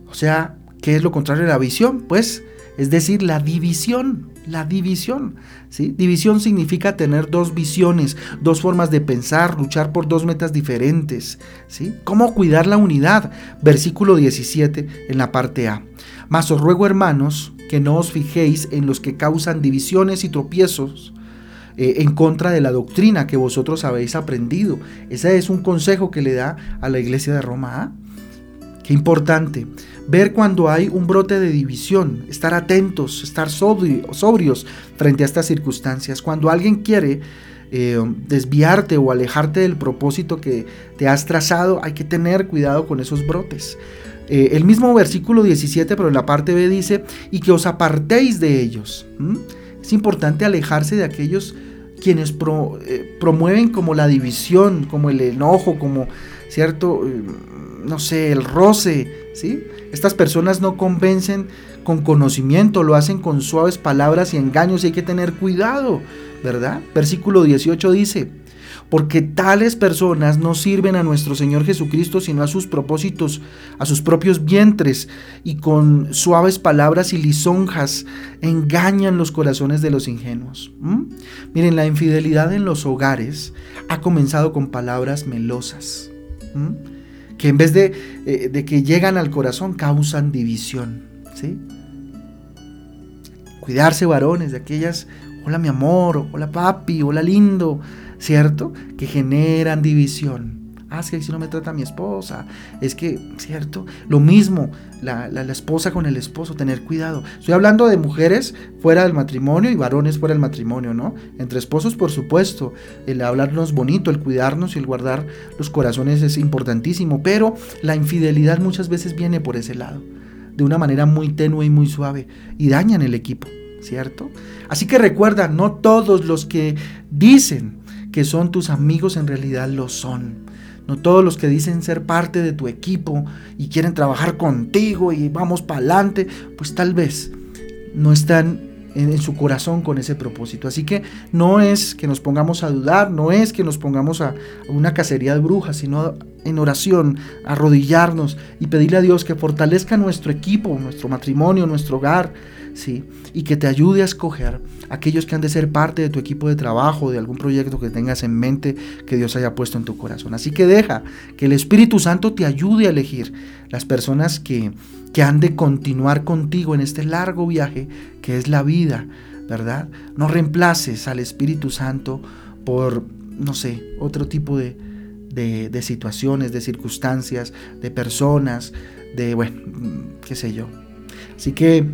O 0.09 0.13
sea, 0.13 0.57
¿qué 0.81 0.97
es 0.97 1.03
lo 1.03 1.11
contrario 1.11 1.45
a 1.45 1.49
la 1.49 1.57
visión? 1.57 2.01
Pues 2.01 2.43
es 2.77 2.89
decir, 2.89 3.23
la 3.23 3.39
división, 3.39 4.29
la 4.47 4.65
división. 4.65 5.35
¿sí? 5.69 5.93
División 5.97 6.39
significa 6.39 6.97
tener 6.97 7.29
dos 7.29 7.53
visiones, 7.53 8.17
dos 8.41 8.61
formas 8.61 8.91
de 8.91 9.01
pensar, 9.01 9.57
luchar 9.59 9.91
por 9.91 10.07
dos 10.07 10.25
metas 10.25 10.53
diferentes. 10.53 11.39
¿sí? 11.67 11.93
¿Cómo 12.03 12.33
cuidar 12.33 12.67
la 12.67 12.77
unidad? 12.77 13.31
Versículo 13.61 14.15
17 14.15 14.87
en 15.09 15.17
la 15.17 15.31
parte 15.31 15.67
A. 15.67 15.83
Mas 16.27 16.51
os 16.51 16.59
ruego, 16.59 16.85
hermanos, 16.85 17.53
que 17.69 17.79
no 17.79 17.95
os 17.95 18.11
fijéis 18.11 18.67
en 18.71 18.85
los 18.85 18.99
que 18.99 19.17
causan 19.17 19.61
divisiones 19.61 20.23
y 20.23 20.29
tropiezos 20.29 21.13
eh, 21.77 21.95
en 21.97 22.13
contra 22.13 22.51
de 22.51 22.61
la 22.61 22.71
doctrina 22.71 23.27
que 23.27 23.37
vosotros 23.37 23.83
habéis 23.83 24.15
aprendido. 24.15 24.79
Ese 25.09 25.37
es 25.37 25.49
un 25.49 25.61
consejo 25.61 26.11
que 26.11 26.21
le 26.21 26.33
da 26.33 26.55
a 26.81 26.89
la 26.89 26.99
iglesia 26.99 27.33
de 27.33 27.41
Roma. 27.41 27.71
¿ah? 27.75 27.91
Qué 28.83 28.93
importante. 28.93 29.65
Ver 30.07 30.33
cuando 30.33 30.69
hay 30.69 30.87
un 30.87 31.07
brote 31.07 31.39
de 31.39 31.49
división, 31.49 32.25
estar 32.29 32.53
atentos, 32.53 33.23
estar 33.23 33.49
sobrios 33.49 34.67
frente 34.97 35.23
a 35.23 35.25
estas 35.25 35.47
circunstancias. 35.47 36.21
Cuando 36.21 36.49
alguien 36.49 36.83
quiere 36.83 37.21
eh, 37.71 37.99
desviarte 38.27 38.97
o 38.97 39.11
alejarte 39.11 39.61
del 39.61 39.75
propósito 39.75 40.39
que 40.39 40.67
te 40.97 41.07
has 41.07 41.25
trazado, 41.25 41.79
hay 41.83 41.93
que 41.93 42.03
tener 42.03 42.47
cuidado 42.47 42.87
con 42.87 42.99
esos 42.99 43.25
brotes. 43.25 43.77
Eh, 44.27 44.49
el 44.53 44.63
mismo 44.63 44.93
versículo 44.93 45.43
17, 45.43 45.95
pero 45.95 46.07
en 46.07 46.13
la 46.13 46.25
parte 46.25 46.53
B 46.53 46.69
dice, 46.69 47.03
y 47.31 47.39
que 47.39 47.51
os 47.51 47.65
apartéis 47.65 48.39
de 48.39 48.61
ellos. 48.61 49.05
Es 49.81 49.93
importante 49.93 50.45
alejarse 50.45 50.95
de 50.95 51.03
aquellos 51.03 51.55
quienes 52.01 52.35
eh, 52.85 53.17
promueven 53.19 53.69
como 53.69 53.95
la 53.95 54.07
división, 54.07 54.85
como 54.85 55.09
el 55.09 55.21
enojo, 55.21 55.79
como, 55.79 56.07
¿cierto? 56.49 57.01
Eh, 57.05 57.23
no 57.85 57.99
sé, 57.99 58.31
el 58.31 58.43
roce, 58.43 59.29
¿sí? 59.33 59.63
Estas 59.91 60.13
personas 60.13 60.61
no 60.61 60.77
convencen 60.77 61.47
con 61.83 62.01
conocimiento, 62.01 62.83
lo 62.83 62.95
hacen 62.95 63.19
con 63.19 63.41
suaves 63.41 63.77
palabras 63.77 64.33
y 64.33 64.37
engaños 64.37 64.83
y 64.83 64.87
hay 64.87 64.93
que 64.93 65.03
tener 65.03 65.33
cuidado, 65.33 66.01
¿verdad? 66.43 66.81
Versículo 66.93 67.43
18 67.43 67.91
dice, 67.91 68.29
porque 68.89 69.21
tales 69.21 69.75
personas 69.75 70.37
no 70.37 70.53
sirven 70.53 70.95
a 70.95 71.03
nuestro 71.03 71.35
Señor 71.35 71.65
Jesucristo, 71.65 72.21
sino 72.21 72.43
a 72.43 72.47
sus 72.47 72.67
propósitos, 72.67 73.41
a 73.79 73.85
sus 73.85 74.01
propios 74.01 74.45
vientres, 74.45 75.09
y 75.43 75.55
con 75.55 76.13
suaves 76.13 76.59
palabras 76.59 77.13
y 77.13 77.17
lisonjas 77.17 78.05
engañan 78.41 79.17
los 79.17 79.31
corazones 79.31 79.81
de 79.81 79.91
los 79.91 80.07
ingenuos. 80.07 80.71
Miren, 81.53 81.75
la 81.75 81.85
infidelidad 81.85 82.53
en 82.53 82.65
los 82.65 82.85
hogares 82.85 83.53
ha 83.89 84.01
comenzado 84.01 84.53
con 84.53 84.67
palabras 84.67 85.25
melosas, 85.25 86.11
que 87.37 87.49
en 87.49 87.57
vez 87.57 87.73
de, 87.73 87.93
eh, 88.25 88.49
de, 88.49 88.65
que 88.65 88.83
llegan 88.83 89.17
al 89.17 89.29
corazón 89.29 89.73
causan 89.73 90.31
división. 90.31 91.03
¿sí? 91.33 91.57
Cuidarse 93.59 94.05
varones 94.05 94.51
de 94.51 94.57
aquellas, 94.57 95.07
hola 95.45 95.57
mi 95.57 95.67
amor, 95.67 96.27
hola 96.31 96.51
papi, 96.51 97.01
hola 97.01 97.21
lindo, 97.21 97.79
¿cierto? 98.19 98.73
Que 98.97 99.07
generan 99.07 99.81
división. 99.81 100.64
Ah, 100.97 101.03
no 101.29 101.39
me 101.39 101.47
trata 101.47 101.73
mi 101.73 101.81
esposa. 101.81 102.45
Es 102.81 102.95
que, 102.95 103.19
¿cierto? 103.37 103.85
Lo 104.07 104.19
mismo, 104.19 104.71
la, 105.01 105.27
la, 105.27 105.41
esposa 105.51 105.91
con 105.91 106.05
el 106.05 106.17
esposo, 106.17 106.55
tener 106.55 106.81
cuidado. 106.81 107.23
Estoy 107.39 107.53
hablando 107.53 107.87
de 107.87 107.97
mujeres 107.97 108.55
fuera 108.81 109.03
del 109.03 109.13
matrimonio 109.13 109.69
y 109.71 109.75
varones 109.75 110.19
fuera 110.19 110.33
del 110.33 110.41
matrimonio, 110.41 110.93
¿no? 110.93 111.15
Entre 111.37 111.59
esposos, 111.59 111.95
por 111.95 112.11
supuesto. 112.11 112.73
El 113.07 113.21
hablarnos 113.21 113.73
bonito, 113.73 114.11
el 114.11 114.19
cuidarnos 114.19 114.75
y 114.75 114.79
el 114.79 114.85
guardar 114.85 115.27
los 115.57 115.69
corazones 115.69 116.21
es 116.21 116.37
importantísimo. 116.37 117.21
Pero 117.23 117.55
la 117.81 117.95
infidelidad 117.95 118.59
muchas 118.59 118.89
veces 118.89 119.15
viene 119.15 119.41
por 119.41 119.57
ese 119.57 119.75
lado. 119.75 120.01
De 120.53 120.63
una 120.63 120.77
manera 120.77 121.05
muy 121.05 121.29
tenue 121.29 121.65
y 121.65 121.69
muy 121.69 121.87
suave. 121.87 122.27
Y 122.57 122.69
dañan 122.69 123.01
el 123.01 123.13
equipo. 123.13 123.47
¿cierto? 123.85 124.29
Así 124.67 124.87
que 124.87 124.97
recuerda, 124.97 125.47
no 125.47 125.73
todos 125.73 126.25
los 126.25 126.45
que 126.45 126.75
dicen 127.11 127.79
que 128.11 128.23
son 128.23 128.51
tus 128.51 128.69
amigos 128.69 129.15
en 129.17 129.27
realidad 129.27 129.69
lo 129.69 129.89
son. 129.89 130.44
No 130.87 130.97
todos 130.97 131.23
los 131.23 131.37
que 131.37 131.47
dicen 131.47 131.81
ser 131.81 132.03
parte 132.03 132.41
de 132.41 132.53
tu 132.53 132.67
equipo 132.67 133.25
y 133.57 133.69
quieren 133.69 133.93
trabajar 133.93 134.37
contigo 134.37 135.11
y 135.13 135.29
vamos 135.29 135.61
para 135.61 135.79
adelante, 135.79 136.27
pues 136.57 136.75
tal 136.75 136.93
vez 136.93 137.31
no 137.93 138.11
están 138.11 138.74
en, 138.95 139.17
su 139.19 139.35
corazón 139.35 139.81
con 139.81 139.97
ese 139.97 140.15
propósito. 140.15 140.67
Así 140.67 140.83
que 140.83 141.03
no 141.31 141.59
es 141.59 141.95
que 141.95 142.07
nos 142.07 142.19
pongamos 142.19 142.63
a 142.63 142.69
dudar, 142.69 143.11
no 143.11 143.31
es 143.31 143.53
que 143.53 143.63
nos 143.63 143.77
pongamos 143.77 144.21
a, 144.21 144.29
a 144.29 144.71
una 144.71 144.93
cacería 144.93 145.33
de 145.33 145.41
brujas, 145.41 145.77
sino 145.77 146.15
en 146.43 146.59
oración, 146.59 147.17
arrodillarnos 147.45 148.37
y 148.59 148.67
pedirle 148.67 148.97
a 148.97 149.01
Dios 149.01 149.25
que 149.25 149.35
fortalezca 149.35 149.97
nuestro 149.97 150.31
equipo, 150.31 150.77
nuestro 150.81 151.09
matrimonio, 151.09 151.65
nuestro 151.65 151.97
hogar, 151.97 152.33
¿sí? 152.75 153.03
Y 153.33 153.43
que 153.43 153.57
te 153.57 153.67
ayude 153.67 154.01
a 154.01 154.05
escoger 154.05 154.61
aquellos 154.89 155.25
que 155.25 155.35
han 155.35 155.41
de 155.41 155.49
ser 155.49 155.71
parte 155.71 156.01
de 156.03 156.09
tu 156.09 156.19
equipo 156.19 156.47
de 156.47 156.55
trabajo, 156.55 157.09
de 157.11 157.17
algún 157.17 157.37
proyecto 157.37 157.79
que 157.79 157.89
tengas 157.89 158.23
en 158.23 158.33
mente 158.37 158.75
que 159.07 159.17
Dios 159.17 159.35
haya 159.35 159.55
puesto 159.55 159.77
en 159.77 159.85
tu 159.85 159.97
corazón. 159.97 160.33
Así 160.33 160.51
que 160.51 160.67
deja 160.67 161.03
que 161.35 161.47
el 161.47 161.53
Espíritu 161.53 161.99
Santo 161.99 162.33
te 162.33 162.45
ayude 162.45 162.85
a 162.85 162.91
elegir 162.91 163.33
las 163.69 163.85
personas 163.85 164.39
que, 164.39 164.71
que 165.15 165.23
han 165.23 165.39
de 165.39 165.55
continuar 165.55 166.25
contigo 166.25 166.75
en 166.75 166.81
este 166.81 167.05
largo 167.05 167.47
viaje 167.47 167.87
que 168.21 168.37
es 168.37 168.49
la 168.49 168.63
vida, 168.63 169.07
¿verdad? 169.47 169.87
No 170.17 170.27
reemplaces 170.27 171.07
al 171.07 171.19
Espíritu 171.19 171.69
Santo 171.69 172.21
por, 172.65 173.01
no 173.31 173.53
sé, 173.53 173.81
otro 174.01 174.27
tipo 174.27 174.57
de, 174.57 174.75
de, 175.31 175.81
situaciones, 175.81 176.51
de 176.51 176.59
circunstancias, 176.59 177.53
de 177.81 177.91
personas, 177.91 178.73
de, 179.15 179.35
bueno, 179.35 179.55
qué 180.27 180.35
sé 180.35 180.51
yo. 180.51 180.67
Así 181.37 181.53
que 181.53 181.85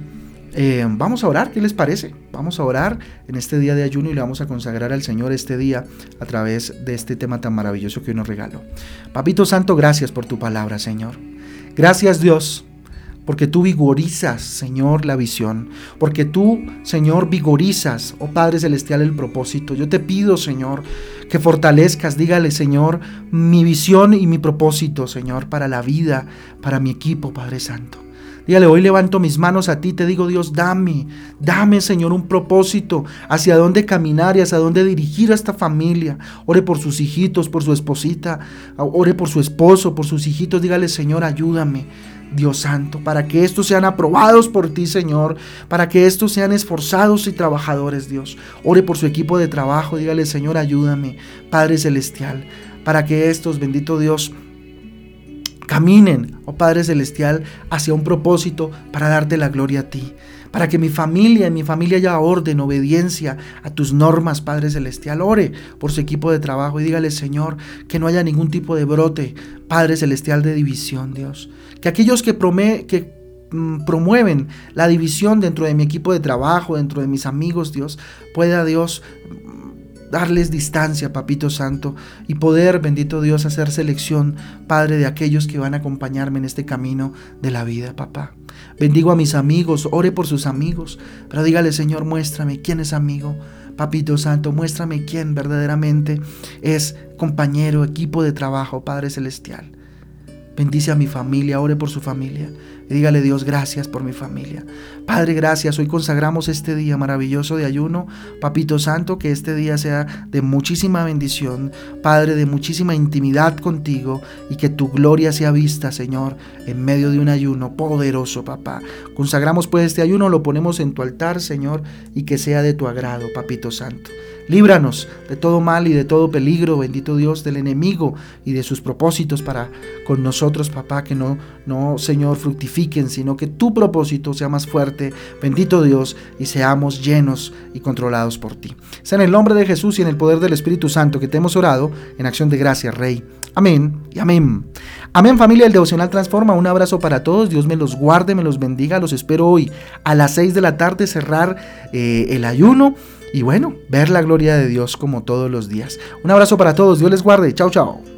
eh, 0.53 0.87
vamos 0.89 1.23
a 1.23 1.27
orar, 1.27 1.51
¿qué 1.51 1.61
les 1.61 1.73
parece? 1.73 2.15
Vamos 2.31 2.59
a 2.59 2.63
orar 2.63 2.97
en 3.27 3.35
este 3.35 3.59
día 3.59 3.75
de 3.75 3.83
ayuno 3.83 4.09
y 4.09 4.15
le 4.15 4.21
vamos 4.21 4.41
a 4.41 4.47
consagrar 4.47 4.93
al 4.93 5.03
Señor 5.03 5.31
este 5.31 5.59
día 5.59 5.85
a 6.19 6.25
través 6.25 6.73
de 6.85 6.95
este 6.95 7.15
tema 7.15 7.39
tan 7.39 7.53
maravilloso 7.53 8.01
que 8.01 8.09
hoy 8.09 8.17
nos 8.17 8.27
regaló. 8.27 8.63
Papito 9.13 9.45
Santo, 9.45 9.75
gracias 9.75 10.11
por 10.11 10.25
tu 10.25 10.39
palabra, 10.39 10.79
Señor. 10.79 11.19
Gracias 11.75 12.19
Dios, 12.19 12.65
porque 13.25 13.47
tú 13.47 13.61
vigorizas, 13.61 14.41
Señor, 14.41 15.05
la 15.05 15.15
visión, 15.15 15.69
porque 15.99 16.25
tú, 16.25 16.59
Señor, 16.83 17.29
vigorizas, 17.29 18.15
oh 18.19 18.27
Padre 18.27 18.59
Celestial, 18.59 19.01
el 19.01 19.15
propósito. 19.15 19.75
Yo 19.75 19.87
te 19.87 19.99
pido, 19.99 20.37
Señor, 20.37 20.83
que 21.29 21.39
fortalezcas, 21.39 22.17
dígale, 22.17 22.51
Señor, 22.51 22.99
mi 23.31 23.63
visión 23.63 24.13
y 24.13 24.27
mi 24.27 24.37
propósito, 24.37 25.07
Señor, 25.07 25.47
para 25.47 25.67
la 25.67 25.81
vida, 25.81 26.25
para 26.61 26.79
mi 26.79 26.89
equipo, 26.89 27.31
Padre 27.31 27.59
Santo. 27.59 27.99
Dígale, 28.47 28.65
hoy 28.65 28.81
levanto 28.81 29.19
mis 29.19 29.37
manos 29.37 29.69
a 29.69 29.79
ti, 29.81 29.93
te 29.93 30.07
digo 30.07 30.27
Dios, 30.27 30.51
dame, 30.51 31.05
dame 31.39 31.79
Señor 31.79 32.11
un 32.11 32.27
propósito, 32.27 33.05
hacia 33.29 33.55
dónde 33.55 33.85
caminar 33.85 34.35
y 34.35 34.41
hacia 34.41 34.57
dónde 34.57 34.83
dirigir 34.83 35.31
a 35.31 35.35
esta 35.35 35.53
familia. 35.53 36.17
Ore 36.47 36.63
por 36.63 36.79
sus 36.79 36.99
hijitos, 36.99 37.49
por 37.49 37.63
su 37.63 37.71
esposita, 37.71 38.39
ore 38.77 39.13
por 39.13 39.29
su 39.29 39.39
esposo, 39.39 39.93
por 39.93 40.07
sus 40.07 40.25
hijitos, 40.25 40.61
dígale 40.61 40.89
Señor, 40.89 41.23
ayúdame. 41.23 41.85
Dios 42.31 42.59
Santo, 42.59 42.99
para 42.99 43.27
que 43.27 43.43
estos 43.43 43.67
sean 43.67 43.85
aprobados 43.85 44.47
por 44.47 44.69
ti, 44.69 44.87
Señor, 44.87 45.35
para 45.67 45.89
que 45.89 46.05
estos 46.05 46.31
sean 46.31 46.51
esforzados 46.51 47.27
y 47.27 47.33
trabajadores, 47.33 48.09
Dios. 48.09 48.37
Ore 48.63 48.83
por 48.83 48.97
su 48.97 49.05
equipo 49.05 49.37
de 49.37 49.47
trabajo, 49.47 49.97
dígale, 49.97 50.25
Señor, 50.25 50.57
ayúdame, 50.57 51.17
Padre 51.49 51.77
Celestial, 51.77 52.45
para 52.83 53.05
que 53.05 53.29
estos, 53.29 53.59
bendito 53.59 53.99
Dios, 53.99 54.31
caminen, 55.67 56.39
oh 56.45 56.55
Padre 56.55 56.83
Celestial, 56.83 57.43
hacia 57.69 57.93
un 57.93 58.03
propósito 58.03 58.71
para 58.91 59.09
darte 59.09 59.37
la 59.37 59.49
gloria 59.49 59.81
a 59.81 59.89
ti. 59.89 60.13
Para 60.51 60.67
que 60.67 60.77
mi 60.77 60.89
familia, 60.89 61.47
en 61.47 61.53
mi 61.53 61.63
familia 61.63 61.97
haya 61.97 62.19
orden, 62.19 62.59
obediencia 62.59 63.37
a 63.63 63.69
tus 63.69 63.93
normas, 63.93 64.41
Padre 64.41 64.69
Celestial. 64.69 65.21
Ore 65.21 65.53
por 65.79 65.91
su 65.91 66.01
equipo 66.01 66.31
de 66.31 66.39
trabajo 66.39 66.79
y 66.79 66.83
dígale, 66.83 67.09
Señor, 67.09 67.57
que 67.87 67.99
no 67.99 68.07
haya 68.07 68.23
ningún 68.23 68.51
tipo 68.51 68.75
de 68.75 68.85
brote, 68.85 69.33
Padre 69.67 69.95
Celestial, 69.95 70.43
de 70.43 70.53
división, 70.53 71.13
Dios. 71.13 71.49
Que 71.79 71.89
aquellos 71.89 72.21
que, 72.21 72.37
que 72.87 73.13
mm, 73.51 73.85
promueven 73.85 74.49
la 74.73 74.87
división 74.87 75.39
dentro 75.39 75.65
de 75.65 75.73
mi 75.73 75.83
equipo 75.83 76.11
de 76.11 76.19
trabajo, 76.19 76.75
dentro 76.75 77.01
de 77.01 77.07
mis 77.07 77.25
amigos, 77.25 77.71
Dios, 77.71 77.97
pueda 78.33 78.65
Dios 78.65 79.01
darles 80.11 80.51
distancia, 80.51 81.13
Papito 81.13 81.49
Santo, 81.49 81.95
y 82.27 82.35
poder, 82.35 82.79
bendito 82.79 83.21
Dios, 83.21 83.45
hacer 83.45 83.71
selección, 83.71 84.35
Padre, 84.67 84.97
de 84.97 85.05
aquellos 85.05 85.47
que 85.47 85.57
van 85.57 85.73
a 85.73 85.77
acompañarme 85.77 86.39
en 86.39 86.45
este 86.45 86.65
camino 86.65 87.13
de 87.41 87.51
la 87.51 87.63
vida, 87.63 87.95
papá. 87.95 88.33
Bendigo 88.81 89.11
a 89.11 89.15
mis 89.15 89.35
amigos, 89.35 89.87
ore 89.91 90.11
por 90.11 90.25
sus 90.25 90.47
amigos, 90.47 90.97
pero 91.29 91.43
dígale, 91.43 91.71
Señor, 91.71 92.03
muéstrame 92.03 92.63
quién 92.63 92.79
es 92.79 92.93
amigo. 92.93 93.37
Papito 93.75 94.17
Santo, 94.17 94.53
muéstrame 94.53 95.05
quién 95.05 95.35
verdaderamente 95.35 96.19
es 96.63 96.95
compañero, 97.15 97.83
equipo 97.83 98.23
de 98.23 98.31
trabajo, 98.31 98.83
Padre 98.83 99.11
Celestial. 99.11 99.69
Bendice 100.55 100.91
a 100.91 100.95
mi 100.95 101.07
familia, 101.07 101.61
ore 101.61 101.75
por 101.75 101.89
su 101.89 102.01
familia. 102.01 102.49
Dígale 102.89 103.21
Dios, 103.21 103.45
gracias 103.45 103.87
por 103.87 104.03
mi 104.03 104.11
familia. 104.11 104.65
Padre, 105.05 105.33
gracias. 105.33 105.79
Hoy 105.79 105.87
consagramos 105.87 106.49
este 106.49 106.75
día 106.75 106.97
maravilloso 106.97 107.55
de 107.55 107.63
ayuno. 107.63 108.07
Papito 108.41 108.79
Santo, 108.79 109.17
que 109.17 109.31
este 109.31 109.55
día 109.55 109.77
sea 109.77 110.27
de 110.29 110.41
muchísima 110.41 111.05
bendición. 111.05 111.71
Padre, 112.03 112.35
de 112.35 112.45
muchísima 112.45 112.93
intimidad 112.93 113.57
contigo 113.57 114.21
y 114.49 114.57
que 114.57 114.67
tu 114.67 114.89
gloria 114.89 115.31
sea 115.31 115.51
vista, 115.51 115.93
Señor, 115.93 116.35
en 116.67 116.83
medio 116.83 117.11
de 117.11 117.19
un 117.19 117.29
ayuno 117.29 117.77
poderoso, 117.77 118.43
papá. 118.43 118.81
Consagramos 119.15 119.67
pues 119.67 119.85
este 119.85 120.01
ayuno, 120.01 120.27
lo 120.27 120.43
ponemos 120.43 120.81
en 120.81 120.93
tu 120.93 121.01
altar, 121.01 121.39
Señor, 121.39 121.83
y 122.13 122.23
que 122.23 122.37
sea 122.37 122.61
de 122.61 122.73
tu 122.73 122.87
agrado, 122.87 123.27
Papito 123.33 123.71
Santo. 123.71 124.11
Líbranos 124.51 125.07
de 125.29 125.37
todo 125.37 125.61
mal 125.61 125.87
y 125.87 125.93
de 125.93 126.03
todo 126.03 126.29
peligro, 126.29 126.77
bendito 126.77 127.15
Dios, 127.15 127.45
del 127.45 127.55
enemigo 127.55 128.15
y 128.43 128.51
de 128.51 128.63
sus 128.63 128.81
propósitos 128.81 129.41
para 129.41 129.69
con 130.05 130.23
nosotros, 130.23 130.69
papá, 130.69 131.05
que 131.05 131.15
no, 131.15 131.37
no, 131.65 131.97
Señor, 131.97 132.35
fructifiquen, 132.35 133.09
sino 133.09 133.37
que 133.37 133.47
tu 133.47 133.73
propósito 133.73 134.33
sea 134.33 134.49
más 134.49 134.67
fuerte, 134.67 135.13
bendito 135.41 135.81
Dios, 135.83 136.17
y 136.37 136.47
seamos 136.47 137.01
llenos 137.01 137.53
y 137.73 137.79
controlados 137.79 138.37
por 138.37 138.55
ti. 138.55 138.75
Sea 139.03 139.15
en 139.19 139.21
el 139.21 139.31
nombre 139.31 139.55
de 139.55 139.65
Jesús 139.65 139.99
y 139.99 140.01
en 140.01 140.09
el 140.09 140.17
poder 140.17 140.41
del 140.41 140.51
Espíritu 140.51 140.89
Santo 140.89 141.21
que 141.21 141.29
te 141.29 141.37
hemos 141.37 141.55
orado, 141.55 141.89
en 142.17 142.25
acción 142.25 142.49
de 142.49 142.57
gracia, 142.57 142.91
Rey. 142.91 143.23
Amén 143.55 144.01
y 144.11 144.19
amén. 144.19 144.65
Amén 145.13 145.37
familia, 145.37 145.65
el 145.65 145.71
devocional 145.71 146.09
transforma. 146.09 146.53
Un 146.53 146.67
abrazo 146.67 146.99
para 146.99 147.23
todos. 147.23 147.49
Dios 147.49 147.67
me 147.67 147.77
los 147.77 147.95
guarde, 147.95 148.35
me 148.35 148.43
los 148.43 148.59
bendiga. 148.59 148.99
Los 148.99 149.13
espero 149.13 149.47
hoy 149.47 149.71
a 150.03 150.13
las 150.13 150.35
6 150.35 150.53
de 150.53 150.61
la 150.61 150.75
tarde 150.75 151.07
cerrar 151.07 151.55
eh, 151.93 152.27
el 152.31 152.43
ayuno 152.43 152.95
y 153.33 153.41
bueno, 153.41 153.75
ver 153.89 154.09
la 154.09 154.21
gloria 154.21 154.57
de 154.57 154.67
Dios 154.67 154.97
como 154.97 155.23
todos 155.23 155.49
los 155.49 155.69
días. 155.69 155.99
Un 156.23 156.31
abrazo 156.31 156.57
para 156.57 156.75
todos, 156.75 156.99
Dios 156.99 157.11
les 157.11 157.23
guarde, 157.23 157.53
chao 157.53 157.69
chao. 157.69 158.10